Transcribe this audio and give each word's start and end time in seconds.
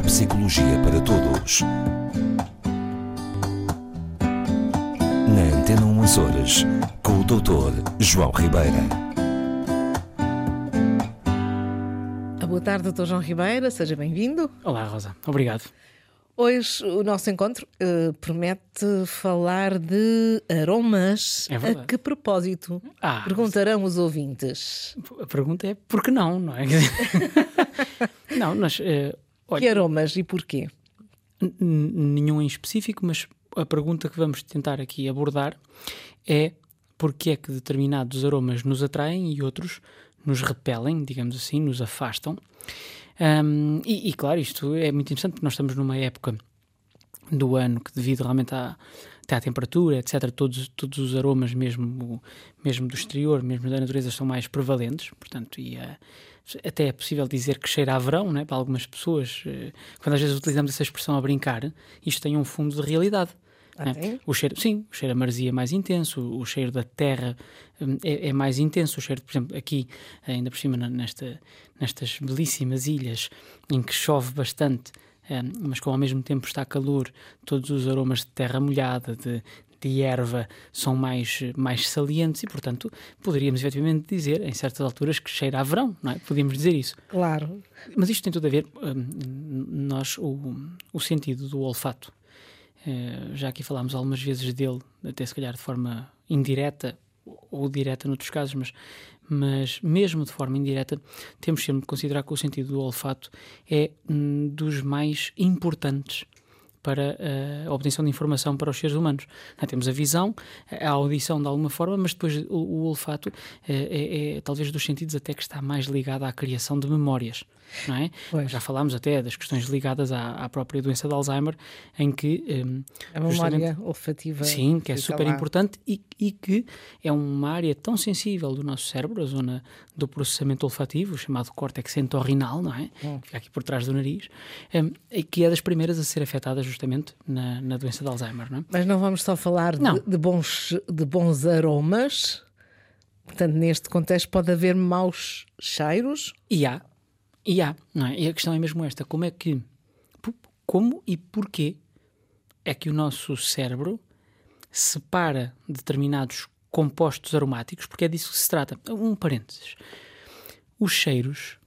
Neuropsicologia 0.00 0.80
para 0.82 0.98
Todos. 1.02 1.60
Na 5.28 5.58
Antena 5.58 5.84
1 5.84 6.00
Horas, 6.00 6.64
com 7.02 7.20
o 7.20 7.24
Dr. 7.24 7.82
João 7.98 8.30
Ribeira. 8.30 8.80
Boa 12.48 12.60
tarde, 12.62 12.90
Dr. 12.90 13.04
João 13.04 13.20
Ribeira, 13.20 13.70
seja 13.70 13.94
bem-vindo. 13.94 14.50
Olá, 14.64 14.84
Rosa, 14.84 15.14
obrigado. 15.26 15.64
Hoje 16.34 16.82
o 16.84 17.02
nosso 17.02 17.28
encontro 17.30 17.68
uh, 17.82 18.14
promete 18.14 19.04
falar 19.06 19.78
de 19.78 20.42
aromas. 20.62 21.46
É 21.50 21.58
verdade. 21.58 21.84
A 21.84 21.86
que 21.86 21.98
propósito? 21.98 22.82
Ah, 23.02 23.22
Perguntarão 23.24 23.84
os 23.84 23.98
ouvintes. 23.98 24.96
A 25.20 25.26
pergunta 25.26 25.66
é 25.66 25.74
por 25.74 26.02
que 26.02 26.10
não, 26.10 26.40
não 26.40 26.56
é? 26.56 26.64
não, 28.36 28.54
nós. 28.54 28.80
Uh, 28.80 29.14
olha, 29.50 29.60
Que 29.60 29.68
aromas 29.68 30.16
e 30.16 30.22
porquê? 30.22 30.68
nenhum 31.58 32.42
em 32.42 32.46
específico, 32.46 33.04
mas 33.04 33.26
a 33.56 33.64
pergunta 33.64 34.08
que 34.08 34.18
vamos 34.18 34.42
tentar 34.42 34.80
aqui 34.80 35.08
abordar 35.08 35.58
é 36.26 36.52
porque 36.98 37.30
é 37.30 37.36
que 37.36 37.50
determinados 37.50 38.24
aromas 38.24 38.62
nos 38.62 38.82
atraem 38.82 39.32
e 39.32 39.42
outros 39.42 39.80
nos 40.24 40.42
repelem, 40.42 41.02
digamos 41.04 41.34
assim, 41.34 41.60
nos 41.60 41.80
afastam. 41.80 42.36
Um, 43.18 43.80
e, 43.86 44.10
e, 44.10 44.12
claro, 44.12 44.38
isto 44.38 44.74
é 44.74 44.92
muito 44.92 45.10
interessante 45.12 45.32
porque 45.32 45.46
nós 45.46 45.54
estamos 45.54 45.74
numa 45.74 45.96
época 45.96 46.36
do 47.30 47.56
ano 47.56 47.80
que, 47.80 47.92
devido 47.94 48.20
realmente 48.20 48.54
à, 48.54 48.76
até 49.22 49.36
à 49.36 49.40
temperatura, 49.40 49.98
etc., 49.98 50.30
todos, 50.30 50.68
todos 50.68 50.98
os 50.98 51.16
aromas, 51.16 51.54
mesmo, 51.54 52.22
mesmo 52.62 52.86
do 52.86 52.94
exterior, 52.94 53.42
mesmo 53.42 53.70
da 53.70 53.80
natureza, 53.80 54.10
são 54.10 54.26
mais 54.26 54.46
prevalentes. 54.46 55.10
Portanto, 55.18 55.58
e, 55.60 55.76
eh, 55.76 55.96
até 56.64 56.88
é 56.88 56.92
possível 56.92 57.26
dizer 57.26 57.58
que 57.58 57.68
cheira 57.68 57.94
a 57.94 57.98
verão, 57.98 58.32
né, 58.32 58.44
para 58.44 58.56
algumas 58.56 58.86
pessoas. 58.86 59.42
eh, 59.46 59.72
Quando 60.02 60.14
às 60.14 60.20
vezes 60.20 60.36
utilizamos 60.36 60.72
essa 60.72 60.82
expressão 60.82 61.16
a 61.16 61.20
brincar, 61.20 61.72
isto 62.04 62.22
tem 62.22 62.36
um 62.36 62.44
fundo 62.44 62.74
de 62.74 62.88
realidade. 62.88 63.30
Ah, 63.76 63.86
né? 63.86 64.20
O 64.26 64.34
cheiro, 64.34 64.60
sim, 64.60 64.84
o 64.90 64.94
cheiro 64.94 65.12
a 65.12 65.14
maresia 65.14 65.48
é 65.48 65.52
mais 65.52 65.72
intenso, 65.72 66.20
o 66.38 66.44
cheiro 66.44 66.70
da 66.70 66.82
terra 66.82 67.36
hum, 67.80 67.96
é, 68.04 68.28
é 68.28 68.32
mais 68.32 68.58
intenso. 68.58 68.98
O 68.98 69.02
cheiro, 69.02 69.22
por 69.22 69.32
exemplo, 69.32 69.56
aqui, 69.56 69.88
ainda 70.26 70.50
por 70.50 70.58
cima, 70.58 70.76
nesta, 70.76 71.40
nestas 71.80 72.18
belíssimas 72.20 72.86
ilhas 72.86 73.30
em 73.70 73.82
que 73.82 73.94
chove 73.94 74.32
bastante, 74.34 74.92
hum, 75.30 75.52
mas 75.60 75.80
como 75.80 75.94
ao 75.94 75.98
mesmo 75.98 76.22
tempo 76.22 76.46
está 76.46 76.64
calor, 76.64 77.10
todos 77.46 77.70
os 77.70 77.88
aromas 77.88 78.20
de 78.20 78.26
terra 78.26 78.60
molhada, 78.60 79.16
de, 79.16 79.42
de 79.80 80.02
erva, 80.02 80.48
são 80.72 80.94
mais, 80.94 81.40
mais 81.56 81.88
salientes 81.88 82.42
e, 82.42 82.46
portanto, 82.46 82.90
poderíamos 83.22 83.60
efetivamente 83.60 84.14
dizer, 84.14 84.42
em 84.42 84.52
certas 84.52 84.80
alturas, 84.80 85.18
que 85.18 85.30
cheira 85.30 85.60
a 85.60 85.62
verão, 85.62 85.96
não 86.02 86.12
é? 86.12 86.18
Podíamos 86.18 86.54
dizer 86.54 86.74
isso. 86.74 86.96
Claro. 87.08 87.62
Mas 87.96 88.10
isto 88.10 88.22
tem 88.22 88.32
tudo 88.32 88.46
a 88.46 88.50
ver, 88.50 88.66
hum, 88.82 89.66
nós, 89.68 90.18
o, 90.18 90.56
o 90.92 91.00
sentido 91.00 91.48
do 91.48 91.60
olfato. 91.60 92.12
Eh, 92.86 93.30
já 93.34 93.48
aqui 93.48 93.62
falámos 93.62 93.94
algumas 93.94 94.22
vezes 94.22 94.52
dele, 94.54 94.80
até 95.04 95.24
se 95.24 95.34
calhar 95.34 95.52
de 95.54 95.60
forma 95.60 96.10
indireta 96.28 96.98
ou 97.50 97.68
direta 97.68 98.08
noutros 98.08 98.30
casos, 98.30 98.54
mas, 98.54 98.72
mas 99.28 99.80
mesmo 99.82 100.24
de 100.24 100.32
forma 100.32 100.56
indireta, 100.56 101.00
temos 101.40 101.64
sempre 101.64 101.82
de 101.82 101.86
considerar 101.86 102.22
que 102.22 102.32
o 102.32 102.36
sentido 102.36 102.68
do 102.68 102.80
olfato 102.80 103.30
é 103.70 103.90
hum, 104.08 104.48
dos 104.48 104.80
mais 104.82 105.32
importantes 105.36 106.24
para 106.82 107.16
eh, 107.18 107.64
a 107.66 107.72
obtenção 107.72 108.04
de 108.04 108.10
informação 108.10 108.56
para 108.56 108.70
os 108.70 108.78
seres 108.78 108.96
humanos. 108.96 109.26
Ah, 109.58 109.66
temos 109.66 109.88
a 109.88 109.92
visão, 109.92 110.34
a 110.70 110.88
audição 110.90 111.40
de 111.40 111.46
alguma 111.46 111.70
forma, 111.70 111.96
mas 111.96 112.12
depois 112.12 112.36
o, 112.48 112.56
o 112.56 112.82
olfato 112.84 113.30
eh, 113.68 113.88
é, 113.90 114.36
é 114.36 114.40
talvez 114.40 114.70
dos 114.72 114.84
sentidos 114.84 115.14
até 115.14 115.34
que 115.34 115.42
está 115.42 115.60
mais 115.60 115.86
ligado 115.86 116.24
à 116.24 116.32
criação 116.32 116.78
de 116.78 116.88
memórias. 116.88 117.44
Não 117.86 117.94
é? 117.94 118.10
Pois. 118.30 118.50
Já 118.50 118.60
falámos 118.60 118.94
até 118.94 119.22
das 119.22 119.36
questões 119.36 119.64
ligadas 119.66 120.12
à, 120.12 120.32
à 120.32 120.48
própria 120.48 120.82
doença 120.82 121.06
de 121.06 121.14
Alzheimer, 121.14 121.56
em 121.98 122.10
que 122.10 122.44
hum, 122.66 122.82
A 123.14 123.20
memória 123.20 123.76
olfativa. 123.80 124.44
Sim, 124.44 124.80
que 124.80 124.92
é 124.92 124.96
super 124.96 125.26
lá. 125.26 125.32
importante 125.32 125.78
e, 125.86 126.00
e 126.18 126.32
que 126.32 126.66
é 127.02 127.12
uma 127.12 127.50
área 127.50 127.74
tão 127.74 127.96
sensível 127.96 128.52
do 128.54 128.62
nosso 128.62 128.86
cérebro, 128.88 129.22
a 129.22 129.26
zona 129.26 129.62
do 129.96 130.08
processamento 130.08 130.64
olfativo, 130.66 131.16
chamado 131.16 131.50
córtex 131.52 131.96
entorrinal, 131.96 132.62
não 132.62 132.74
é? 132.74 132.90
Hum. 133.04 133.20
Que 133.20 133.26
fica 133.26 133.38
aqui 133.38 133.50
por 133.50 133.62
trás 133.62 133.86
do 133.86 133.92
nariz, 133.92 134.28
em, 134.72 134.92
e 135.10 135.22
que 135.22 135.44
é 135.44 135.50
das 135.50 135.60
primeiras 135.60 135.98
a 135.98 136.04
ser 136.04 136.22
afetada 136.22 136.62
justamente 136.70 137.14
na, 137.26 137.60
na 137.60 137.76
doença 137.76 138.02
de 138.02 138.08
Alzheimer, 138.08 138.50
não 138.50 138.58
é? 138.58 138.64
Mas 138.70 138.86
não 138.86 138.98
vamos 138.98 139.22
só 139.22 139.36
falar 139.36 139.76
de, 139.76 140.00
de 140.06 140.16
bons, 140.16 140.76
de 140.88 141.04
bons 141.04 141.46
aromas. 141.46 142.42
Portanto, 143.24 143.54
neste 143.54 143.88
contexto 143.88 144.28
pode 144.28 144.50
haver 144.50 144.74
maus 144.74 145.46
cheiros. 145.60 146.32
E 146.48 146.66
há, 146.66 146.80
e 147.44 147.60
há, 147.60 147.76
não 147.94 148.06
é? 148.06 148.18
E 148.18 148.28
a 148.28 148.32
questão 148.32 148.52
é 148.54 148.58
mesmo 148.58 148.84
esta: 148.84 149.04
como 149.04 149.24
é 149.24 149.30
que, 149.30 149.60
como 150.66 151.02
e 151.06 151.16
porquê 151.16 151.76
é 152.64 152.74
que 152.74 152.90
o 152.90 152.92
nosso 152.92 153.36
cérebro 153.36 154.00
separa 154.70 155.54
determinados 155.68 156.46
compostos 156.70 157.34
aromáticos, 157.34 157.86
porque 157.86 158.04
é 158.04 158.08
disso 158.08 158.30
que 158.30 158.38
se 158.38 158.48
trata. 158.48 158.78
Um 158.88 159.14
parênteses: 159.14 159.74
os 160.78 160.92
cheiros 160.92 161.58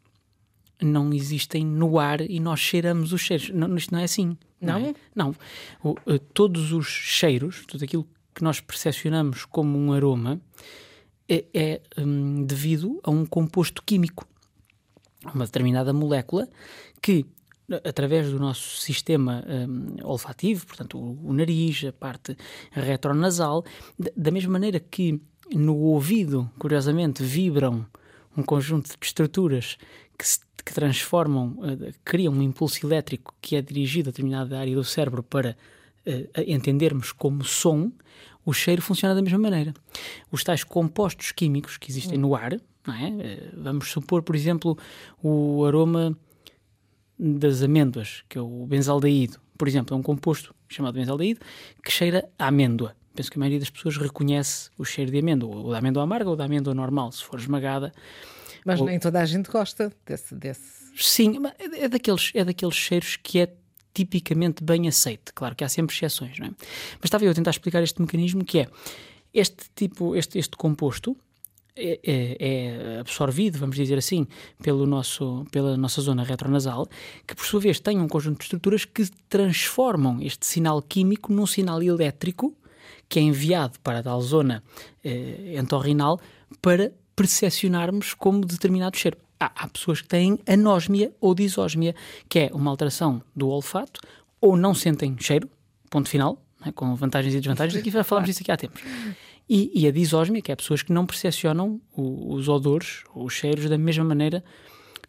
não 0.82 1.14
existem 1.14 1.66
no 1.66 2.00
ar 2.00 2.22
e 2.22 2.40
nós 2.40 2.60
cheiramos 2.60 3.14
os 3.14 3.22
cheiros. 3.22 3.50
Não, 3.50 3.76
isto 3.76 3.92
não 3.94 4.00
é 4.00 4.04
assim. 4.04 4.38
Não? 4.64 4.80
Não? 4.80 4.88
é? 4.88 4.94
Não. 5.16 5.36
O, 5.84 5.96
eh, 6.08 6.20
todos 6.34 6.72
os 6.72 6.88
cheiros, 6.88 7.66
tudo 7.68 7.84
aquilo 7.84 8.08
que 8.34 8.44
nós 8.44 8.60
percepcionamos 8.60 9.46
como 9.46 9.78
um 9.78 9.94
aroma, 9.94 10.42
é, 11.30 11.46
é, 11.54 11.82
hum, 11.98 12.44
devido 12.46 13.00
a 13.04 13.12
um 13.12 13.26
composto 13.26 13.82
químico 13.84 14.28
uma 15.34 15.46
determinada 15.46 15.94
molécula 15.94 16.50
que, 17.02 17.26
através 17.84 18.30
do 18.30 18.40
nosso 18.40 18.82
sistema 18.82 19.44
hum, 19.48 19.96
olfativo, 20.04 20.66
portanto, 20.66 20.98
o, 20.98 21.30
o 21.30 21.34
nariz, 21.34 21.84
a 21.86 21.94
parte 21.94 22.36
retronasal, 22.72 23.64
da 24.16 24.32
mesma 24.32 24.52
maneira 24.52 24.80
que 24.80 25.22
no 25.52 25.78
ouvido, 25.78 26.50
curiosamente, 26.58 27.24
vibram 27.24 27.86
um 28.36 28.44
conjunto 28.44 28.90
de 28.90 29.06
estruturas 29.06 29.78
que, 30.18 30.28
se- 30.28 30.40
que 30.66 30.74
transformam, 30.74 31.58
eh, 31.64 31.92
criam 32.04 32.34
um 32.34 32.42
impulso 32.42 32.86
elétrico 32.86 33.34
que 33.42 33.56
é 33.56 33.62
dirigido 33.62 34.10
a 34.10 34.12
determinada 34.12 34.60
área 34.60 34.76
do 34.76 34.84
cérebro 34.84 35.22
para 35.24 35.58
a 36.36 36.42
entendermos 36.42 37.14
como 37.14 37.46
som, 37.46 37.90
o 38.46 38.52
cheiro 38.52 38.82
funciona 38.82 39.16
da 39.16 39.22
mesma 39.22 39.40
maneira. 39.40 39.74
Os 40.30 40.44
tais 40.44 40.62
compostos 40.64 41.32
químicos 41.32 41.78
que 41.78 41.90
existem 41.90 42.18
no 42.18 42.36
ar, 42.36 42.60
não 42.86 42.94
é? 42.94 43.08
Eh, 43.22 43.50
vamos 43.56 43.90
supor, 43.90 44.22
por 44.22 44.36
exemplo, 44.36 44.78
o 45.24 45.64
aroma 45.66 46.18
das 47.18 47.62
amêndoas, 47.64 48.24
que 48.28 48.38
é 48.38 48.42
o 48.42 48.66
benzaldeído, 48.66 49.40
por 49.58 49.68
exemplo, 49.68 49.96
é 49.96 49.98
um 49.98 50.04
composto 50.04 50.54
chamado 50.68 50.96
benzaldeído 50.96 51.40
que 51.84 51.92
cheira 51.92 52.28
a 52.38 52.48
amêndoa. 52.48 52.96
Penso 53.16 53.32
que 53.32 53.38
a 53.38 53.40
maioria 53.40 53.60
das 53.60 53.70
pessoas 53.70 53.96
reconhece 53.96 54.72
o 54.78 54.84
cheiro 54.84 55.10
de 55.12 55.20
amêndoa, 55.20 55.56
ou 55.56 55.72
da 55.72 55.78
amêndoa 55.78 56.04
amarga 56.04 56.30
ou 56.30 56.36
da 56.36 56.46
amêndoa 56.46 56.74
normal, 56.74 57.12
se 57.14 57.24
for 57.24 57.40
esmagada. 57.40 57.94
Mas 58.66 58.80
nem 58.82 59.00
toda 59.00 59.20
a 59.20 59.26
gente 59.26 59.50
gosta 59.50 59.92
desse. 60.06 60.36
desse. 60.36 60.84
Sim, 60.96 61.40
mas 61.40 61.54
é 61.60 61.86
é 61.86 61.90
daqueles, 61.90 62.32
é 62.34 62.46
daqueles 62.46 62.76
cheiros 62.76 63.18
que 63.22 63.40
é 63.40 63.54
tipicamente 63.94 64.64
bem 64.64 64.88
aceite. 64.88 65.32
Claro 65.34 65.56
que 65.56 65.64
há 65.64 65.70
sempre 65.70 65.96
exceções, 65.96 66.40
não 66.40 66.48
é? 66.48 66.50
Mas 66.50 67.06
estava 67.06 67.24
eu 67.26 67.32
a 67.32 67.34
tentar 67.34 67.52
explicar 67.52 67.84
este 67.84 68.02
mecanismo 68.02 68.44
que 68.44 68.60
é 68.60 68.68
este 69.34 69.66
tipo, 69.76 70.16
este, 70.16 70.38
este 70.40 70.56
composto 70.56 71.18
é, 71.76 72.00
é- 72.04 72.38
é 72.96 73.00
absorvido, 73.00 73.58
vamos 73.58 73.76
dizer 73.76 73.98
assim, 73.98 74.28
pelo 74.62 74.86
nosso, 74.86 75.46
pela 75.52 75.76
nossa 75.76 76.02
zona 76.02 76.24
retronasal, 76.24 76.88
que 77.28 77.36
por 77.36 77.46
sua 77.46 77.60
vez 77.60 77.80
tem 77.80 78.00
um 78.00 78.08
conjunto 78.08 78.38
de 78.38 78.44
estruturas 78.44 78.86
que 78.86 79.08
transformam 79.28 80.22
este 80.22 80.46
sinal 80.46 80.82
químico 80.82 81.34
num 81.34 81.48
sinal 81.48 81.82
elétrico 81.82 82.56
que 83.10 83.20
é 83.20 83.22
enviado 83.24 83.80
para 83.82 84.00
a 84.00 84.04
tal 84.04 84.22
zona 84.22 84.64
eh, 85.04 85.56
entorrinal 85.60 86.20
para 86.62 86.92
percepcionarmos 87.16 88.14
como 88.14 88.46
determinado 88.46 88.98
cheiro. 88.98 89.18
Há, 89.40 89.52
há 89.56 89.68
pessoas 89.68 90.02
que 90.02 90.08
têm 90.08 90.40
anósmia 90.48 91.14
ou 91.20 91.34
disósmia, 91.36 91.96
que 92.30 92.40
é 92.40 92.50
uma 92.54 92.70
alteração 92.72 93.22
do 93.36 93.50
olfato, 93.50 94.00
ou 94.40 94.56
não 94.56 94.74
sentem 94.74 95.16
cheiro, 95.20 95.50
ponto 95.90 96.10
final, 96.10 96.42
né, 96.66 96.72
com 96.72 96.96
vantagens 96.96 97.34
e 97.34 97.38
desvantagens, 97.40 97.80
aqui 97.80 97.90
já 97.92 98.04
falámos 98.04 98.30
disso 98.30 98.42
aqui 98.42 98.52
há 98.52 98.58
tempos. 98.58 98.82
E, 99.50 99.72
e 99.76 99.88
a 99.88 99.92
disósmia, 99.92 100.42
que 100.42 100.52
é 100.52 100.56
pessoas 100.56 100.82
que 100.82 100.94
não 100.94 101.06
percepcionam 101.06 101.82
o- 101.96 102.34
os 102.34 102.48
odores 102.48 103.04
ou 103.14 103.26
os 103.26 103.34
cheiros 103.34 103.70
da 103.70 103.78
mesma 103.78 104.04
maneira 104.06 104.44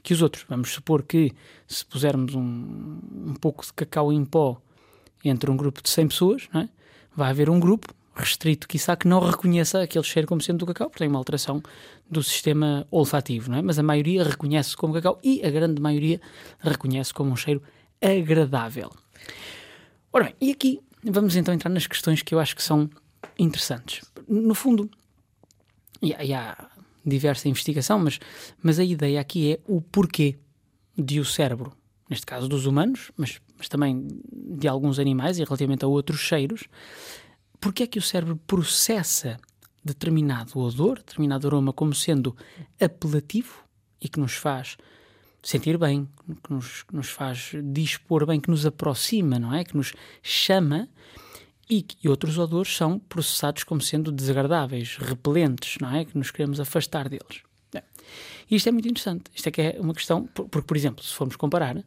que 0.02 0.12
os 0.12 0.20
outros. 0.20 0.44
Vamos 0.48 0.70
supor 0.72 1.02
que 1.04 1.32
se 1.68 1.84
pusermos 1.86 2.34
um, 2.34 2.98
um 3.28 3.34
pouco 3.40 3.64
de 3.64 3.72
cacau 3.72 4.12
em 4.12 4.24
pó 4.24 4.60
entre 5.24 5.50
um 5.50 5.56
grupo 5.56 5.80
de 5.82 5.88
100 5.88 6.08
pessoas, 6.08 6.48
é? 6.54 6.68
vai 7.16 7.30
haver 7.30 7.48
um 7.48 7.58
grupo 7.60 7.94
restrito, 8.14 8.68
quiçá, 8.68 8.96
que 8.96 9.08
não 9.08 9.20
reconheça 9.20 9.82
aquele 9.82 10.04
cheiro 10.04 10.28
como 10.28 10.40
sendo 10.40 10.58
do 10.58 10.66
cacau, 10.66 10.88
porque 10.88 11.00
tem 11.00 11.08
uma 11.08 11.18
alteração 11.18 11.62
do 12.08 12.22
sistema 12.22 12.86
olfativo, 12.90 13.50
não 13.50 13.58
é? 13.58 13.62
Mas 13.62 13.78
a 13.78 13.82
maioria 13.82 14.24
reconhece 14.24 14.76
como 14.76 14.94
cacau 14.94 15.18
e 15.22 15.44
a 15.44 15.50
grande 15.50 15.80
maioria 15.80 16.20
reconhece 16.60 17.12
como 17.12 17.30
um 17.30 17.36
cheiro 17.36 17.62
agradável. 18.00 18.90
Ora 20.12 20.24
bem, 20.24 20.34
e 20.40 20.50
aqui 20.52 20.80
vamos 21.02 21.36
então 21.36 21.52
entrar 21.52 21.70
nas 21.70 21.86
questões 21.86 22.22
que 22.22 22.34
eu 22.34 22.38
acho 22.38 22.54
que 22.54 22.62
são 22.62 22.88
interessantes. 23.38 24.02
No 24.28 24.54
fundo, 24.54 24.88
e 26.00 26.10
e 26.12 26.32
há 26.32 26.70
diversa 27.04 27.48
investigação, 27.48 27.98
mas, 27.98 28.18
mas 28.62 28.78
a 28.78 28.84
ideia 28.84 29.20
aqui 29.20 29.52
é 29.52 29.60
o 29.66 29.80
porquê 29.80 30.38
de 30.96 31.20
o 31.20 31.24
cérebro 31.24 31.72
neste 32.08 32.26
caso 32.26 32.48
dos 32.48 32.66
humanos, 32.66 33.10
mas, 33.16 33.40
mas 33.56 33.68
também 33.68 34.06
de 34.32 34.68
alguns 34.68 34.98
animais 34.98 35.38
e 35.38 35.44
relativamente 35.44 35.84
a 35.84 35.88
outros 35.88 36.20
cheiros, 36.20 36.64
porque 37.64 37.84
é 37.84 37.86
que 37.86 37.98
o 37.98 38.02
cérebro 38.02 38.36
processa 38.46 39.40
determinado 39.82 40.58
odor, 40.58 40.98
determinado 40.98 41.46
aroma 41.46 41.72
como 41.72 41.94
sendo 41.94 42.36
apelativo 42.78 43.64
e 43.98 44.06
que 44.06 44.20
nos 44.20 44.34
faz 44.34 44.76
sentir 45.42 45.78
bem, 45.78 46.06
que 46.42 46.52
nos, 46.52 46.82
que 46.82 46.94
nos 46.94 47.08
faz 47.08 47.52
dispor 47.72 48.26
bem, 48.26 48.38
que 48.38 48.50
nos 48.50 48.66
aproxima, 48.66 49.38
não 49.38 49.54
é? 49.54 49.64
Que 49.64 49.74
nos 49.74 49.94
chama 50.22 50.90
e, 51.70 51.86
e 52.02 52.06
outros 52.06 52.36
odores 52.36 52.76
são 52.76 52.98
processados 52.98 53.64
como 53.64 53.80
sendo 53.80 54.12
desagradáveis, 54.12 54.98
repelentes, 54.98 55.78
não 55.80 55.90
é? 55.90 56.04
Que 56.04 56.18
nos 56.18 56.30
queremos 56.30 56.60
afastar 56.60 57.08
deles. 57.08 57.42
É. 57.74 57.82
E 58.50 58.56
isto 58.56 58.68
é 58.68 58.72
muito 58.72 58.90
interessante. 58.90 59.30
Isto 59.34 59.48
é 59.48 59.50
que 59.50 59.62
é 59.62 59.76
uma 59.80 59.94
questão, 59.94 60.26
porque, 60.26 60.66
por 60.66 60.76
exemplo, 60.76 61.02
se 61.02 61.14
formos 61.14 61.34
comparar, 61.34 61.82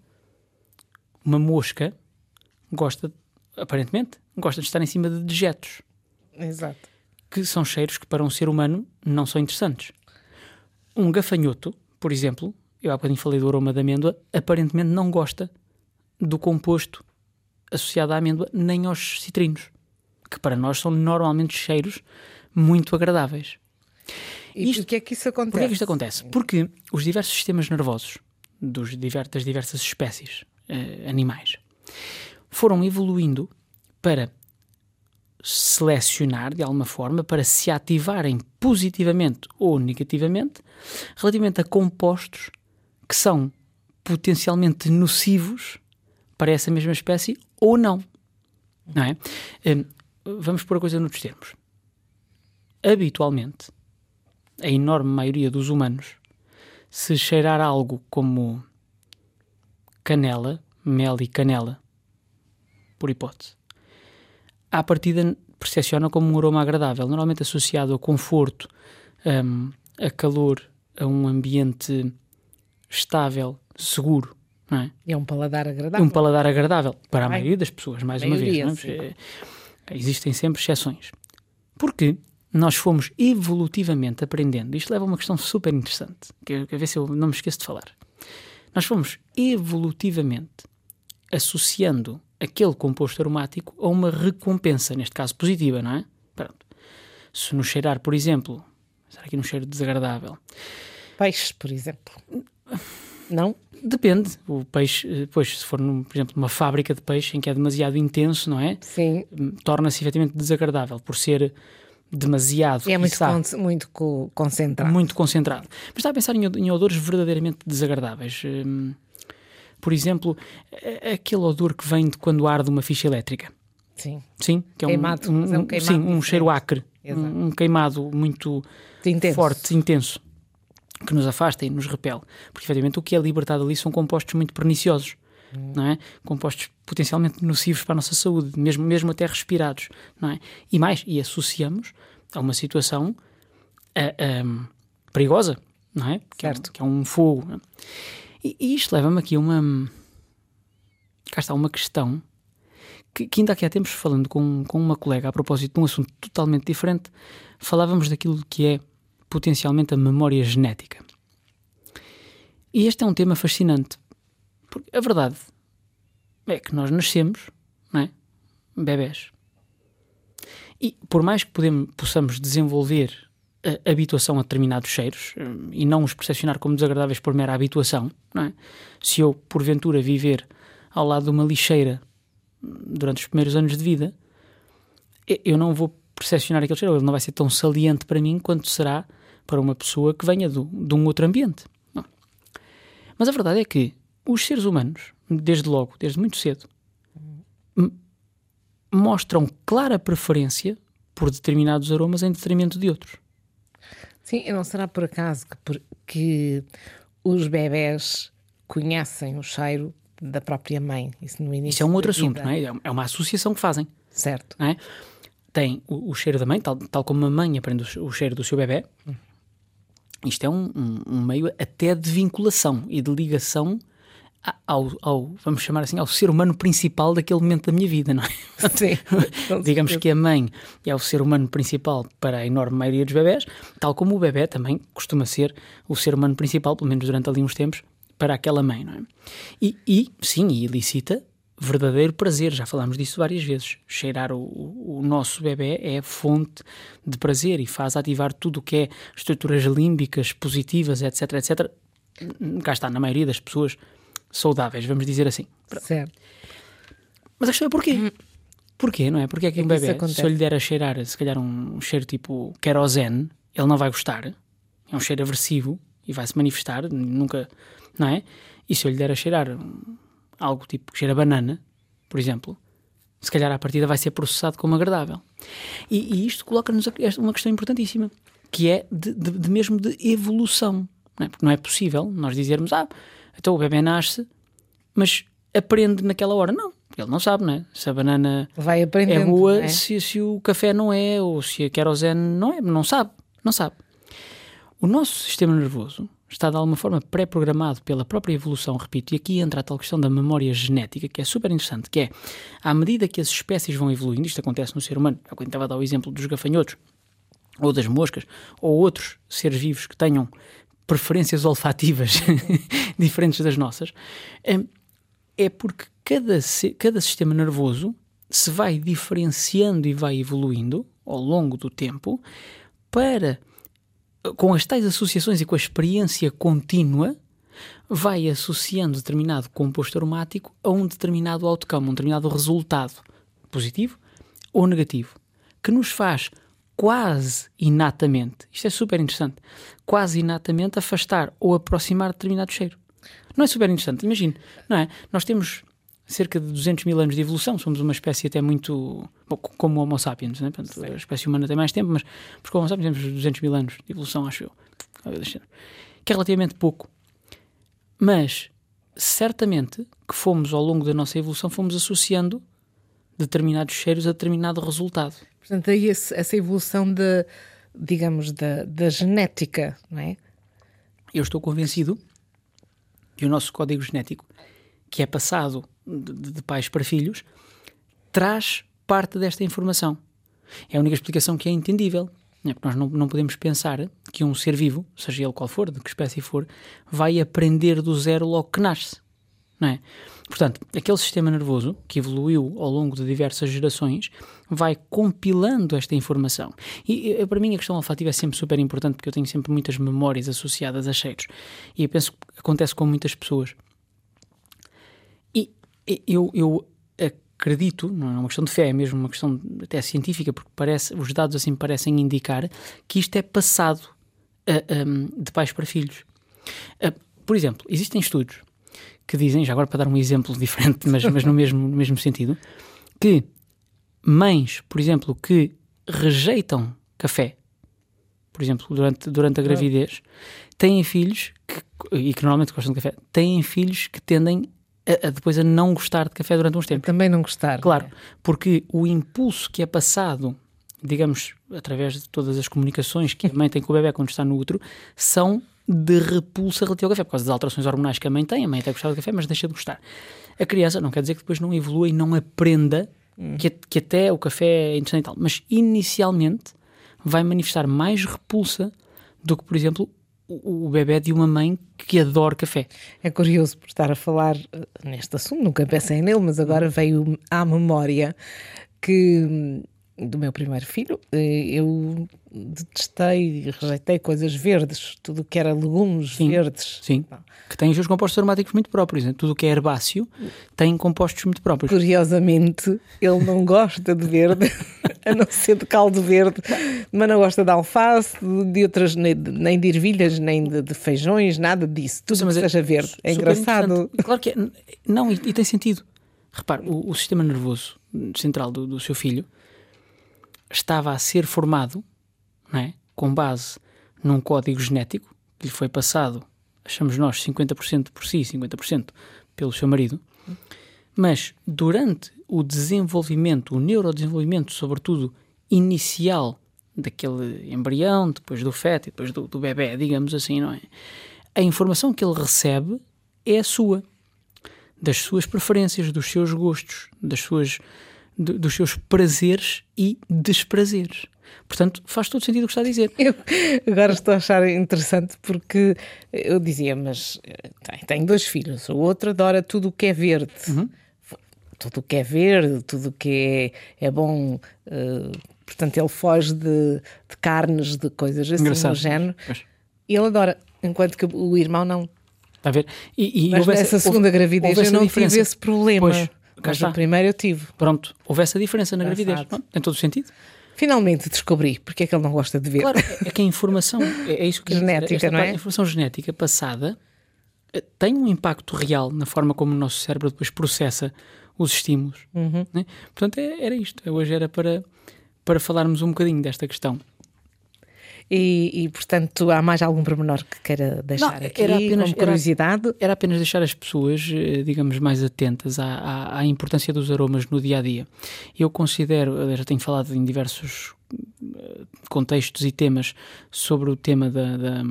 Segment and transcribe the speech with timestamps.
[1.24, 1.96] uma mosca
[2.72, 3.14] gosta,
[3.56, 5.82] aparentemente, gosta de estar em cima de dejetos.
[6.34, 6.90] Exato.
[7.30, 9.92] Que são cheiros que para um ser humano não são interessantes.
[10.96, 15.50] Um gafanhoto, por exemplo, eu há bocadinho falei do aroma da amêndoa, aparentemente não gosta
[16.20, 17.04] do composto
[17.72, 19.70] associado à amêndoa nem aos citrinos,
[20.30, 22.02] que para nós são normalmente cheiros
[22.54, 23.58] muito agradáveis.
[24.56, 25.52] E isto, porquê é que isso acontece?
[25.52, 26.24] Porquê é que isto acontece?
[26.26, 28.18] Porque os diversos sistemas nervosos
[28.60, 31.58] dos das diversas espécies eh, animais
[32.50, 33.50] foram evoluindo
[34.02, 34.32] para
[35.44, 40.62] selecionar de alguma forma para se ativarem positivamente ou negativamente
[41.16, 42.50] relativamente a compostos
[43.08, 43.52] que são
[44.04, 45.78] potencialmente nocivos
[46.38, 48.04] para essa mesma espécie ou não.
[48.94, 49.18] Não é?
[49.66, 49.86] Hum,
[50.40, 51.56] vamos pôr a coisa noutros termos.
[52.84, 53.70] Habitualmente,
[54.62, 56.16] a enorme maioria dos humanos,
[56.90, 58.64] se cheirar algo como
[60.04, 61.82] canela, mel e canela,
[62.98, 63.57] por hipótese,
[64.72, 68.68] à partida percepciona como um aroma agradável, normalmente associado a conforto,
[69.26, 70.62] um, a calor,
[71.00, 72.14] a um ambiente
[72.90, 74.36] estável, seguro.
[74.70, 74.92] Não é?
[75.08, 76.06] é um paladar agradável.
[76.06, 78.86] Um paladar agradável para a Ai, maioria das pessoas, mais uma vez.
[78.86, 79.14] É?
[79.92, 81.12] Existem sempre exceções.
[81.78, 82.18] Porque
[82.52, 86.98] nós fomos evolutivamente aprendendo, isto leva a uma questão super interessante, que eu, ver se
[86.98, 87.86] eu não me esqueço de falar.
[88.74, 90.66] Nós fomos evolutivamente
[91.32, 96.06] associando aquele composto aromático a uma recompensa, neste caso positiva, não é?
[96.36, 96.66] Pronto.
[97.34, 98.64] Se nos cheirar, por exemplo,
[99.10, 100.38] será aqui um cheiro desagradável?
[101.18, 102.14] Peixes, por exemplo.
[103.30, 103.56] Não?
[103.84, 104.38] Depende.
[104.48, 107.54] O peixe, depois, se for, num, por exemplo, numa fábrica de peixe em que é
[107.54, 108.78] demasiado intenso, não é?
[108.82, 109.26] Sim.
[109.64, 111.54] Torna-se efetivamente desagradável por ser
[112.12, 112.90] demasiado.
[112.90, 114.92] É muito, con muito co concentrado.
[114.92, 115.68] Muito concentrado.
[115.88, 118.42] Mas está a pensar em, em odores verdadeiramente desagradáveis.
[118.46, 118.94] Hum,
[119.80, 120.36] por exemplo,
[121.14, 123.52] aquele odor que vem de quando arde uma ficha elétrica.
[123.96, 124.22] Sim.
[124.40, 127.52] Sim, que é um, queimado, um, um, um queimado sim, um cheiro acre, um, um,
[127.52, 128.64] queimado muito
[129.04, 129.36] intenso.
[129.36, 130.22] forte, intenso
[131.06, 132.22] que nos afasta e nos repele.
[132.52, 135.16] Porque, efetivamente, o que é libertado ali são compostos muito perniciosos,
[135.56, 135.74] hum.
[135.76, 135.98] não é?
[136.26, 139.90] Compostos potencialmente nocivos para a nossa saúde, mesmo, mesmo até respirados,
[140.20, 140.40] não é?
[140.72, 141.94] E mais, e associamos
[142.34, 143.16] a uma situação
[143.98, 144.68] uh,
[145.12, 145.58] perigosa,
[145.94, 146.20] não é?
[146.38, 146.70] Que, certo.
[146.70, 147.60] É, que é um fogo.
[148.44, 149.90] E, e isto leva-me aqui a uma...
[151.32, 152.22] Cá está, uma questão
[153.18, 155.86] que, que ainda aqui há tempos falando com, com uma colega a propósito de um
[155.86, 157.12] assunto totalmente diferente,
[157.58, 158.80] falávamos daquilo que é
[159.28, 161.04] potencialmente a memória genética.
[162.72, 163.98] E este é um tema fascinante,
[164.70, 165.36] porque a verdade
[166.46, 167.50] é que nós nascemos,
[167.92, 168.12] não é?
[168.76, 169.32] Bebés.
[170.80, 173.27] E por mais que podemos, possamos desenvolver
[173.86, 178.52] habituação a determinados cheiros hum, e não os percepcionar como desagradáveis por mera habituação, é?
[179.02, 180.48] Se eu, porventura, viver
[180.94, 182.02] ao lado de uma lixeira
[182.64, 184.14] hum, durante os primeiros anos de vida,
[185.44, 188.70] eu não vou percepcionar aquele cheiro, ele não vai ser tão saliente para mim quanto
[188.70, 189.06] será
[189.46, 191.66] para uma pessoa que venha do, de um outro ambiente.
[191.94, 192.06] Não.
[193.18, 193.94] Mas a verdade é que
[194.26, 196.68] os seres humanos, desde logo, desde muito cedo,
[198.92, 200.78] mostram clara preferência
[201.14, 203.18] por determinados aromas em detrimento de outros.
[204.28, 206.64] Sim, e não será por acaso que, que
[207.24, 208.30] os bebés
[208.68, 211.12] conhecem o cheiro da própria mãe?
[211.22, 212.64] Isso, no início Isso é um outro assunto, não é?
[212.84, 213.88] É uma associação que fazem.
[214.10, 214.58] Certo.
[214.60, 214.76] Não é?
[215.54, 218.36] Tem o, o cheiro da mãe, tal, tal como a mãe aprende o, o cheiro
[218.36, 218.84] do seu bebê.
[220.26, 223.80] Isto é um, um, um, meio até de vinculação e de ligação
[224.66, 228.24] ao, ao, vamos chamar assim, ao ser humano principal daquele momento da minha vida, não
[228.24, 228.30] é?
[228.76, 228.98] Sim.
[229.64, 230.50] Digamos que a mãe
[230.86, 233.46] é o ser humano principal para a enorme maioria dos bebés,
[233.80, 235.54] tal como o bebê também costuma ser
[235.88, 237.84] o ser humano principal, pelo menos durante ali uns tempos,
[238.18, 239.02] para aquela mãe, não é?
[239.62, 241.24] E, e sim, e ilicita
[241.60, 243.78] verdadeiro prazer, já falámos disso várias vezes.
[243.88, 246.64] Cheirar o, o, nosso bebê é fonte
[247.06, 251.72] de prazer e faz ativar tudo o que é estruturas límbicas positivas, etc, etc.
[252.64, 253.76] Cá está, na maioria das pessoas
[254.32, 255.46] saudáveis, vamos dizer assim.
[255.80, 256.14] Certo.
[257.40, 258.12] Mas a questão é porquê?
[258.78, 259.28] Porquê, não é?
[259.28, 261.82] Porque é que é um bebê, se eu lhe der a cheirar, se calhar um
[261.82, 264.28] cheiro tipo querosene, ele não vai gostar.
[264.28, 267.50] É um cheiro aversivo e vai se manifestar, nunca,
[267.98, 268.24] não é?
[268.70, 269.58] E se eu lhe der a cheirar
[270.40, 271.60] algo tipo que cheira banana,
[272.08, 272.58] por exemplo,
[273.20, 275.22] se calhar à partida vai ser processado como agradável.
[275.90, 278.12] E, e isto coloca-nos uma questão importantíssima,
[278.52, 280.88] que é de, de, de mesmo de evolução.
[281.20, 281.30] Não é?
[281.30, 282.88] Porque não é possível nós dizermos, ah,
[283.38, 284.28] então o bebê nasce,
[284.94, 286.52] mas aprende naquela hora.
[286.52, 287.66] Não, ele não sabe, não é?
[287.74, 289.68] Se a banana Vai é boa, é?
[289.68, 293.12] se, se o café não é, ou se a querosene não é, não sabe,
[293.44, 293.76] não sabe.
[294.80, 299.40] O nosso sistema nervoso está de alguma forma pré-programado pela própria evolução, repito, e aqui
[299.40, 302.10] entra a tal questão da memória genética, que é super interessante, que é,
[302.62, 305.68] à medida que as espécies vão evoluindo, isto acontece no ser humano, eu estava a
[305.68, 306.76] dar o exemplo dos gafanhotos,
[307.60, 308.26] ou das moscas,
[308.62, 310.28] ou outros seres vivos que tenham
[310.88, 312.24] preferências olfativas
[312.98, 313.94] diferentes das nossas,
[314.48, 314.66] hum,
[315.38, 316.40] é porque cada,
[316.80, 317.94] cada sistema nervoso
[318.30, 322.22] se vai diferenciando e vai evoluindo ao longo do tempo
[322.90, 323.40] para,
[324.36, 327.16] com as tais associações e com a experiência contínua,
[327.90, 333.02] vai associando determinado composto aromático a um determinado outcome, um determinado resultado
[333.50, 333.98] positivo
[334.52, 335.16] ou negativo,
[335.64, 336.30] que nos faz
[336.78, 339.36] quase inatamente, isto é super interessante,
[339.86, 342.78] quase inatamente afastar ou aproximar determinado cheiro.
[343.36, 344.06] Não é super interessante?
[344.06, 344.36] Imagine,
[344.70, 344.88] não é?
[345.12, 345.64] Nós temos
[346.06, 349.10] cerca de 200 mil anos de evolução, somos uma espécie até muito.
[349.28, 350.50] Bom, co- como o Homo sapiens, né?
[350.52, 352.04] Portanto, a espécie humana tem mais tempo, mas
[352.42, 354.52] porque o Homo sapiens temos 200 mil anos de evolução, acho eu.
[356.06, 356.90] Que é relativamente pouco.
[358.00, 358.50] Mas
[358.96, 362.42] certamente que fomos, ao longo da nossa evolução, fomos associando
[363.18, 365.16] determinados cheiros a determinado resultado.
[365.48, 367.26] Portanto, aí esse- essa evolução de,
[367.74, 370.18] digamos, da, da genética, não é?
[371.14, 371.98] Eu estou convencido
[373.16, 374.26] que o nosso código genético,
[374.90, 377.24] que é passado de- de pais para filhos,
[378.12, 379.98] traz parte desta informação.
[380.70, 382.10] É a única explicação que é entendível.
[382.46, 385.70] É porque nós não, não podemos pensar que um ser vivo, seja ele qual for,
[385.72, 386.48] de que espécie for,
[386.90, 388.98] vai aprender do zero logo que nasce.
[389.60, 389.80] Não é?
[390.30, 394.12] Portanto, aquele sistema nervoso que evoluiu ao longo de diversas gerações
[394.50, 396.54] vai compilando esta informação.
[396.88, 399.52] E eh, para mim a questão olfativa é sempre super importante porque eu tenho sempre
[399.52, 401.28] muitas memórias associadas a cheiros.
[401.78, 403.56] E eu penso que acontece com muitas pessoas.
[405.34, 405.52] E
[406.06, 406.68] eu, eu
[407.38, 410.94] acredito, não é uma questão de fé, é mesmo uma questão até científica, porque parece,
[410.96, 412.50] os dados assim parecem indicar
[412.88, 413.82] que isto é passado
[414.48, 416.04] ah, ahm, de pais para filhos.
[416.82, 416.94] Ah,
[417.26, 418.42] por exemplo, existem estudos
[419.06, 421.98] que dizem, já agora para dar um exemplo diferente, mas, mas no, mesmo, no mesmo
[421.98, 422.36] sentido,
[423.00, 423.24] que
[424.08, 425.54] mães, por exemplo, que
[425.86, 427.36] rejeitam café,
[428.32, 430.02] por exemplo, durante, durante a gravidez,
[430.58, 431.62] têm filhos que,
[431.92, 434.50] e que normalmente gostam de café, têm filhos que tendem
[434.86, 436.86] a, a depois a não gostar de café durante uns tempos.
[436.86, 437.60] Também não gostar.
[437.60, 437.88] Claro,
[438.24, 440.34] porque o impulso que é passado,
[440.82, 444.24] digamos, através de todas as comunicações que a mãe tem com o bebê quando está
[444.24, 444.62] no útero,
[444.96, 448.46] são de repulsa relativa ao café, por causa das alterações hormonais que a mãe tem.
[448.46, 449.82] A mãe até gostava de café, mas deixa de gostar.
[450.40, 452.90] A criança não quer dizer que depois não evolua e não aprenda
[453.38, 456.54] que, que até o café é interessante e tal, mas inicialmente
[457.04, 458.72] vai manifestar mais repulsa
[459.24, 459.90] do que, por exemplo,
[460.28, 462.68] o, o bebê de uma mãe que adora café.
[463.02, 467.18] É curioso por estar a falar eh, neste assunto, nunca pensei nele, mas agora veio
[467.30, 468.16] à memória
[468.82, 469.64] que hum,
[469.98, 476.16] do meu primeiro filho eh, eu detestei e rejeitei coisas verdes, tudo que era legumes
[476.16, 476.30] Sim.
[476.30, 476.80] verdes.
[476.84, 477.04] Sim,
[477.50, 479.06] que têm os seus compostos aromáticos muito próprios.
[479.06, 479.14] né?
[479.18, 480.08] Tudo o que é herbáceo
[480.56, 481.72] tem compostos muito próprios.
[481.72, 484.52] Curiosamente, ele não gosta de verde,
[485.06, 486.42] a não ser de caldo verde,
[486.92, 489.16] mas não gosta de alface, de outras, nem
[489.60, 492.04] de, ervilhas, nem de, de feijões, nada disso.
[492.06, 492.96] Tudo que é seja verde.
[493.04, 493.90] É engraçado.
[494.04, 494.36] Claro que é.
[494.88, 495.84] Não, e, e tem sentido.
[496.32, 497.80] Repare, o, o sistema nervoso
[498.16, 499.26] central do, do seu filho
[500.50, 501.84] estava a ser formado
[502.54, 502.74] é?
[502.96, 503.60] com base
[504.04, 506.24] num código genético que lhe foi passado,
[506.64, 508.90] achamos nós, 50% por si, 50%
[509.36, 510.00] pelo seu marido,
[510.96, 515.14] mas durante o desenvolvimento, o neurodesenvolvimento, sobretudo
[515.50, 516.40] inicial
[516.76, 520.62] daquele embrião, depois do feto e depois do, do bebê, digamos assim, não é?
[521.34, 522.82] A informação que ele recebe
[523.26, 523.84] é a sua,
[524.80, 527.60] das suas preferências, dos seus gostos, das suas,
[528.18, 531.06] do- dos seus prazeres e desprazeres.
[531.48, 532.92] Portanto, faz todo sentido o que está a dizer.
[532.98, 533.14] Eu
[533.72, 535.76] agora estou a achar interessante porque
[536.12, 537.50] eu dizia, mas eh,
[537.86, 540.32] tenho dois filhos, o outro adora tudo o que é verde.
[541.60, 544.40] Tudo o que é verde, tudo o que é, é bom.
[544.68, 545.12] eh,
[545.46, 546.76] portanto, ele foge de,
[547.10, 548.74] de carnes, de coisas assim Engraçado.
[548.74, 549.16] do género.
[549.26, 549.42] Pois.
[549.90, 551.90] E ele adora, enquanto que o irmão não.
[552.36, 552.68] Está a ver?
[552.96, 555.10] E, e Mas houve essa- nessa segunda houve- gravidez houve eu não diferença.
[555.16, 555.90] tive esse problema.
[555.90, 556.10] Pois,
[556.42, 556.68] cá mas está.
[556.68, 557.48] no primeiro eu tive.
[557.58, 559.24] Pronto, houve essa diferença na gravidez.
[559.24, 560.10] Pronto, tem todo o sentido.
[560.56, 562.62] Finalmente descobri porque é que ele não gosta de ver.
[562.62, 565.22] Claro, é que a informação, é, é isso que Genética, esta não é?
[565.22, 566.78] parte, A informação genética passada
[567.54, 570.94] eh, tem um impacto real na forma como o nosso cérebro depois processa
[571.38, 572.00] os estímulos.
[572.14, 572.46] Uhum.
[572.52, 572.66] Né?
[572.96, 573.88] Portanto, é, era isto.
[573.92, 574.64] Hoje era para,
[575.24, 576.80] para falarmos um bocadinho desta questão.
[578.10, 581.96] E, e, portanto, há mais algum pormenor que queira deixar Não, aqui era apenas- como
[581.98, 582.74] curiosidade?
[582.80, 587.28] Era apenas deixar as pessoas, eh, digamos, mais atentas à, à, à importância dos aromas
[587.30, 587.86] no dia a dia.
[588.38, 590.74] Eu considero, eu já tenho falado em diversos
[591.36, 592.96] eh, contextos e temas
[593.30, 594.38] sobre o tema da.
[594.38, 594.64] da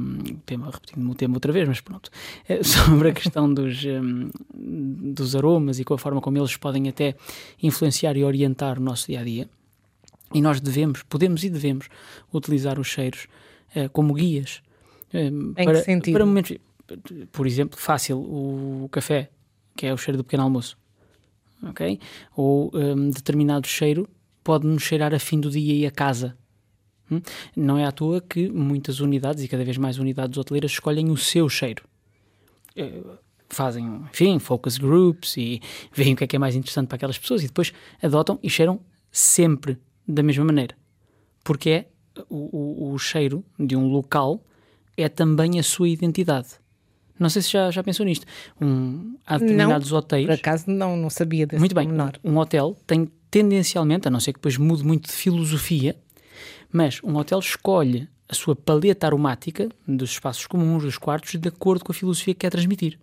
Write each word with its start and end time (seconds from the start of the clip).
tema, 0.46 0.70
repetindo 0.72 1.10
o 1.10 1.14
tema 1.14 1.34
outra 1.34 1.52
vez, 1.52 1.68
mas 1.68 1.80
pronto. 1.82 2.10
eh, 2.48 2.62
Sobre 2.62 3.10
a 3.10 3.12
questão 3.12 3.52
dos, 3.52 3.84
dos 4.54 5.36
aromas 5.36 5.78
e 5.78 5.84
com 5.84 5.92
a 5.92 5.98
forma 5.98 6.22
como 6.22 6.38
eles 6.38 6.56
podem 6.56 6.88
até 6.88 7.14
influenciar 7.62 8.16
e 8.16 8.24
orientar 8.24 8.78
o 8.78 8.82
nosso 8.82 9.08
dia 9.08 9.20
a 9.20 9.24
dia. 9.24 9.46
E 10.34 10.40
nós 10.40 10.60
devemos, 10.60 11.02
podemos 11.02 11.44
e 11.44 11.50
devemos 11.50 11.88
utilizar 12.32 12.78
os 12.78 12.88
cheiros 12.88 13.26
eh, 13.74 13.88
como 13.88 14.14
guias. 14.14 14.62
eh, 15.12 15.30
que 15.30 15.64
para, 15.64 15.82
sentido? 15.82 16.14
para 16.14 16.26
momentos, 16.26 16.56
por 17.32 17.46
exemplo, 17.46 17.78
fácil, 17.78 18.18
o 18.18 18.88
café, 18.90 19.30
que 19.76 19.86
é 19.86 19.92
o 19.92 19.96
cheiro 19.96 20.18
do 20.18 20.24
pequeno 20.24 20.42
almoço. 20.42 20.76
Ok? 21.62 21.98
Ou 22.34 22.70
um, 22.74 23.10
determinado 23.10 23.66
cheiro 23.66 24.08
pode 24.44 24.66
nos 24.66 24.82
cheirar 24.82 25.14
a 25.14 25.18
fim 25.18 25.40
do 25.40 25.50
dia 25.50 25.74
e 25.74 25.86
a 25.86 25.90
casa. 25.90 26.36
Hum? 27.10 27.20
Não 27.56 27.78
é 27.78 27.84
à 27.84 27.92
toa 27.92 28.20
que 28.20 28.48
muitas 28.48 29.00
unidades 29.00 29.42
e 29.42 29.48
cada 29.48 29.64
vez 29.64 29.78
mais 29.78 29.98
unidades 29.98 30.36
hoteleiras 30.36 30.72
escolhem 30.72 31.10
o 31.10 31.16
seu 31.16 31.48
cheiro. 31.48 31.84
Eh, 32.74 33.02
Fazem, 33.48 34.02
enfim, 34.10 34.40
focus 34.40 34.76
groups 34.76 35.36
e 35.36 35.60
veem 35.92 36.14
o 36.14 36.16
que 36.16 36.24
é 36.24 36.26
que 36.26 36.34
é 36.34 36.38
mais 36.38 36.56
interessante 36.56 36.88
para 36.88 36.96
aquelas 36.96 37.16
pessoas 37.16 37.44
e 37.44 37.46
depois 37.46 37.72
adotam 38.02 38.40
e 38.42 38.50
cheiram 38.50 38.80
sempre 39.10 39.78
da 40.06 40.22
mesma 40.22 40.44
maneira. 40.44 40.74
Porque 41.44 41.70
é 41.70 41.86
o, 42.28 42.88
o, 42.90 42.92
o 42.92 42.98
cheiro 42.98 43.44
de 43.58 43.76
um 43.76 43.88
local 43.88 44.42
é 44.96 45.08
também 45.08 45.58
a 45.58 45.62
sua 45.62 45.88
identidade. 45.88 46.48
Não 47.18 47.28
sei 47.30 47.40
se 47.42 47.50
já, 47.52 47.70
já 47.70 47.82
pensou 47.82 48.04
nisto. 48.04 48.26
Um, 48.60 49.16
há 49.26 49.38
determinados 49.38 49.90
hotéis. 49.92 50.26
Por 50.26 50.34
acaso 50.34 50.64
não, 50.70 50.96
não 50.96 51.08
sabia 51.10 51.46
desse 51.46 51.58
Muito 51.60 51.74
bem, 51.74 51.86
pormenor. 51.86 52.12
um 52.22 52.36
hotel 52.38 52.76
tem 52.86 53.10
tendencialmente, 53.30 54.06
a 54.08 54.10
não 54.10 54.20
ser 54.20 54.32
que 54.32 54.38
depois 54.38 54.56
mude 54.58 54.84
muito 54.84 55.06
de 55.06 55.12
filosofia, 55.12 55.96
mas 56.72 57.00
um 57.02 57.16
hotel 57.16 57.38
escolhe 57.38 58.08
a 58.28 58.34
sua 58.34 58.54
paleta 58.56 59.06
aromática 59.06 59.68
dos 59.86 60.10
espaços 60.10 60.46
comuns, 60.46 60.82
dos 60.82 60.98
quartos, 60.98 61.34
de 61.38 61.48
acordo 61.48 61.84
com 61.84 61.92
a 61.92 61.94
filosofia 61.94 62.34
que 62.34 62.40
quer 62.40 62.50
transmitir. 62.50 62.98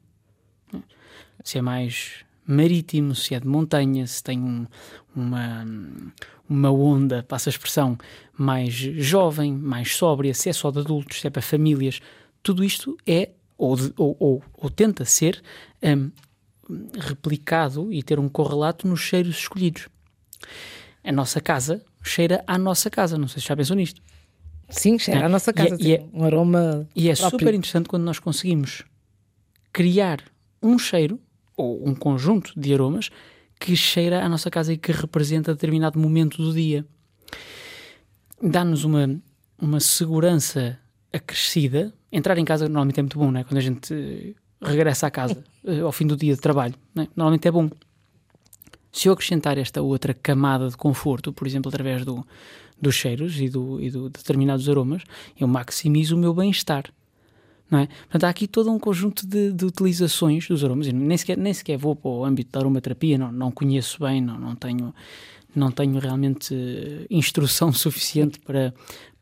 Se 1.44 1.58
é 1.58 1.62
mais 1.62 2.24
marítimo, 2.46 3.16
se 3.16 3.34
é 3.34 3.40
de 3.40 3.48
montanha, 3.48 4.06
se 4.06 4.22
tem 4.24 4.40
um- 4.40 4.68
uma, 5.16 5.66
uma 6.54 6.72
onda, 6.72 7.24
passa 7.24 7.50
a 7.50 7.52
expressão, 7.52 7.98
mais 8.38 8.74
jovem, 8.74 9.52
mais 9.54 9.96
sóbria, 9.96 10.34
se 10.34 10.50
é 10.50 10.54
só 10.54 10.70
de 10.72 10.80
adultos, 10.80 11.20
se 11.20 11.28
é 11.28 11.30
para 11.30 11.42
famílias, 11.42 12.00
tudo 12.44 12.64
isto 12.64 12.96
é, 13.08 13.32
ou, 13.58 13.76
de- 13.76 13.94
ou, 13.98 14.16
ou- 14.20 14.44
ou 14.58 14.70
tenta 14.70 15.04
ser, 15.04 15.42
hum, 15.82 16.12
replicado 17.00 17.92
e 17.92 18.02
ter 18.04 18.20
um 18.20 18.30
correlato 18.30 18.88
nos 18.88 19.00
cheiros 19.02 19.38
escolhidos. 19.38 19.88
A 21.04 21.12
nossa 21.12 21.42
casa 21.42 21.84
cheira 22.02 22.44
à 22.48 22.58
nossa 22.58 22.90
casa, 22.90 23.18
não 23.18 23.28
sei 23.28 23.42
se 23.42 23.48
já 23.48 23.56
pensou 23.56 23.76
nisto. 23.76 24.02
Sim, 24.70 24.98
cheira 25.00 25.22
É, 25.22 25.24
à 25.26 25.30
nossa 25.30 25.52
e 25.52 25.54
é- 25.54 25.70
casa. 25.70 25.78
e 25.82 25.94
é- 25.94 26.00
sim, 26.00 26.10
um 26.14 26.24
aroma 26.24 26.88
E 26.96 27.10
é 27.10 27.16
próprio. 27.16 27.40
super 27.40 27.54
interessante 27.54 27.90
quando 27.90 28.04
nós 28.04 28.20
conseguimos 28.20 28.84
criar 29.72 30.20
um 30.62 30.78
cheiro 30.78 31.20
ou 31.58 31.88
um 31.88 31.94
conjunto 31.96 32.54
de 32.60 32.74
aromas 32.74 33.10
que 33.64 33.78
cheira 33.78 34.22
à 34.22 34.28
nossa 34.28 34.52
casa 34.52 34.74
e 34.74 34.78
que 34.78 34.92
representa 34.92 35.54
determinado 35.54 35.98
momento 35.98 36.36
do 36.36 36.52
dia. 36.52 36.86
Dá-nos 38.42 38.84
uma, 38.84 39.22
uma 39.58 39.80
segurança 39.80 40.78
acrescida. 41.14 41.94
Entrar 42.12 42.38
em 42.38 42.44
casa 42.44 42.66
normalmente 42.66 43.00
é 43.00 43.04
muito 43.04 43.18
bom, 43.18 43.32
não 43.32 43.40
é? 43.40 43.46
Quando 43.46 43.60
a 43.60 43.62
gente 43.62 43.94
eh, 43.94 44.34
regressa 44.62 45.08
à 45.08 45.12
casa 45.12 45.42
eh, 45.66 45.80
ao 45.80 45.94
fim 45.94 46.06
do 46.06 46.18
dia 46.18 46.36
de 46.36 46.42
trabalho, 46.42 46.76
não 46.94 47.04
é? 47.04 47.08
normalmente 47.16 47.48
é 47.48 47.52
bom. 47.52 47.70
Se 48.92 49.08
eu 49.08 49.14
acrescentar 49.14 49.58
esta 49.58 49.82
outra 49.82 50.14
camada 50.14 50.68
de 50.68 50.76
conforto, 50.76 51.32
por 51.32 51.48
exemplo, 51.48 51.70
através 51.70 52.04
do, 52.04 52.28
dos 52.82 52.96
cheiros 52.96 53.40
e 53.40 53.48
do, 53.48 53.80
e 53.80 53.90
do 53.90 54.10
determinados 54.10 54.68
aromas, 54.68 55.04
eu 55.40 55.48
maximizo 55.48 56.18
o 56.18 56.20
meu 56.20 56.34
bem-estar. 56.34 56.84
Não 57.74 57.80
é? 57.80 57.88
Portanto, 57.88 58.26
há 58.26 58.30
aqui 58.30 58.48
todo 58.48 58.72
um 58.72 58.78
conjunto 58.78 59.26
de, 59.26 59.52
de 59.52 59.66
utilizações 59.66 60.48
dos 60.48 60.64
aromas. 60.64 60.86
Eu 60.86 60.94
nem 60.94 61.18
sequer, 61.18 61.36
nem 61.36 61.52
sequer 61.52 61.76
vou 61.76 61.96
para 61.96 62.12
o 62.12 62.24
âmbito 62.24 62.52
da 62.52 62.60
aromaterapia, 62.60 63.18
não, 63.18 63.32
não 63.32 63.50
conheço 63.50 64.00
bem, 64.00 64.22
não, 64.22 64.38
não, 64.38 64.56
tenho, 64.56 64.94
não 65.56 65.72
tenho 65.72 65.98
realmente 65.98 66.54
eh, 66.54 67.08
instrução 67.10 67.74
suficiente 67.74 68.40
para, 68.42 68.72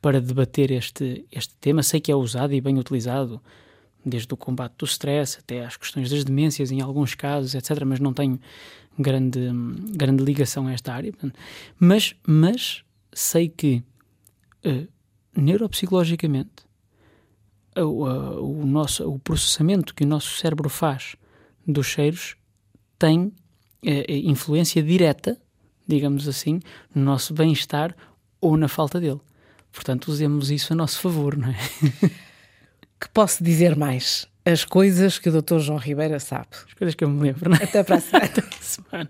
para 0.01 0.19
debater 0.19 0.69
este, 0.69 1.25
este 1.31 1.55
tema. 1.61 1.81
Sei 1.81 2.01
que 2.01 2.11
é 2.11 2.15
usado 2.15 2.53
e 2.53 2.59
bem 2.59 2.77
utilizado, 2.77 3.41
desde 4.05 4.33
o 4.33 4.35
combate 4.35 4.73
do 4.79 4.85
stress 4.85 5.39
até 5.39 5.65
às 5.65 5.77
questões 5.77 6.09
das 6.09 6.25
demências, 6.25 6.71
em 6.71 6.81
alguns 6.81 7.15
casos, 7.15 7.55
etc. 7.55 7.85
Mas 7.85 8.01
não 8.01 8.11
tenho 8.11 8.37
grande, 8.99 9.39
grande 9.95 10.25
ligação 10.25 10.67
a 10.67 10.73
esta 10.73 10.93
área. 10.93 11.13
Mas, 11.79 12.15
mas 12.27 12.83
sei 13.13 13.47
que 13.47 13.81
eh, 14.61 14.87
neuropsicologicamente 15.37 16.69
o, 17.77 18.05
a- 18.05 18.41
o 18.41 18.65
nosso, 18.65 19.07
o 19.09 19.19
processamento 19.19 19.93
que 19.95 20.03
o 20.03 20.07
nosso 20.07 20.37
cérebro 20.37 20.69
faz 20.69 21.15
dos 21.67 21.87
cheiros 21.87 22.35
tem 22.99 23.31
eh, 23.85 24.05
eh, 24.07 24.17
influência 24.19 24.81
direta, 24.83 25.37
digamos 25.87 26.27
assim, 26.27 26.59
no 26.93 27.03
nosso 27.03 27.33
bem-estar 27.33 27.95
ou 28.39 28.57
na 28.57 28.67
falta 28.67 28.99
dele. 28.99 29.19
Portanto, 29.71 30.09
usemos 30.09 30.51
isso 30.51 30.73
a 30.73 30.75
nosso 30.75 30.99
favor, 30.99 31.37
não 31.37 31.49
é? 31.49 31.55
Que 32.99 33.09
posso 33.09 33.43
dizer 33.43 33.75
mais? 33.75 34.27
As 34.45 34.63
coisas 34.63 35.17
que 35.17 35.27
o 35.29 35.41
Dr. 35.41 35.57
João 35.59 35.79
Ribeira 35.79 36.19
sabe. 36.19 36.49
As 36.67 36.73
coisas 36.75 36.93
que 36.93 37.03
eu 37.03 37.09
me 37.09 37.19
lembro, 37.23 37.49
não 37.49 37.57
é? 37.57 37.63
Até 37.63 37.83
para 37.83 37.95
a 37.95 37.99
semana. 37.99 38.25
Esta 38.37 38.47
semana. 38.61 39.09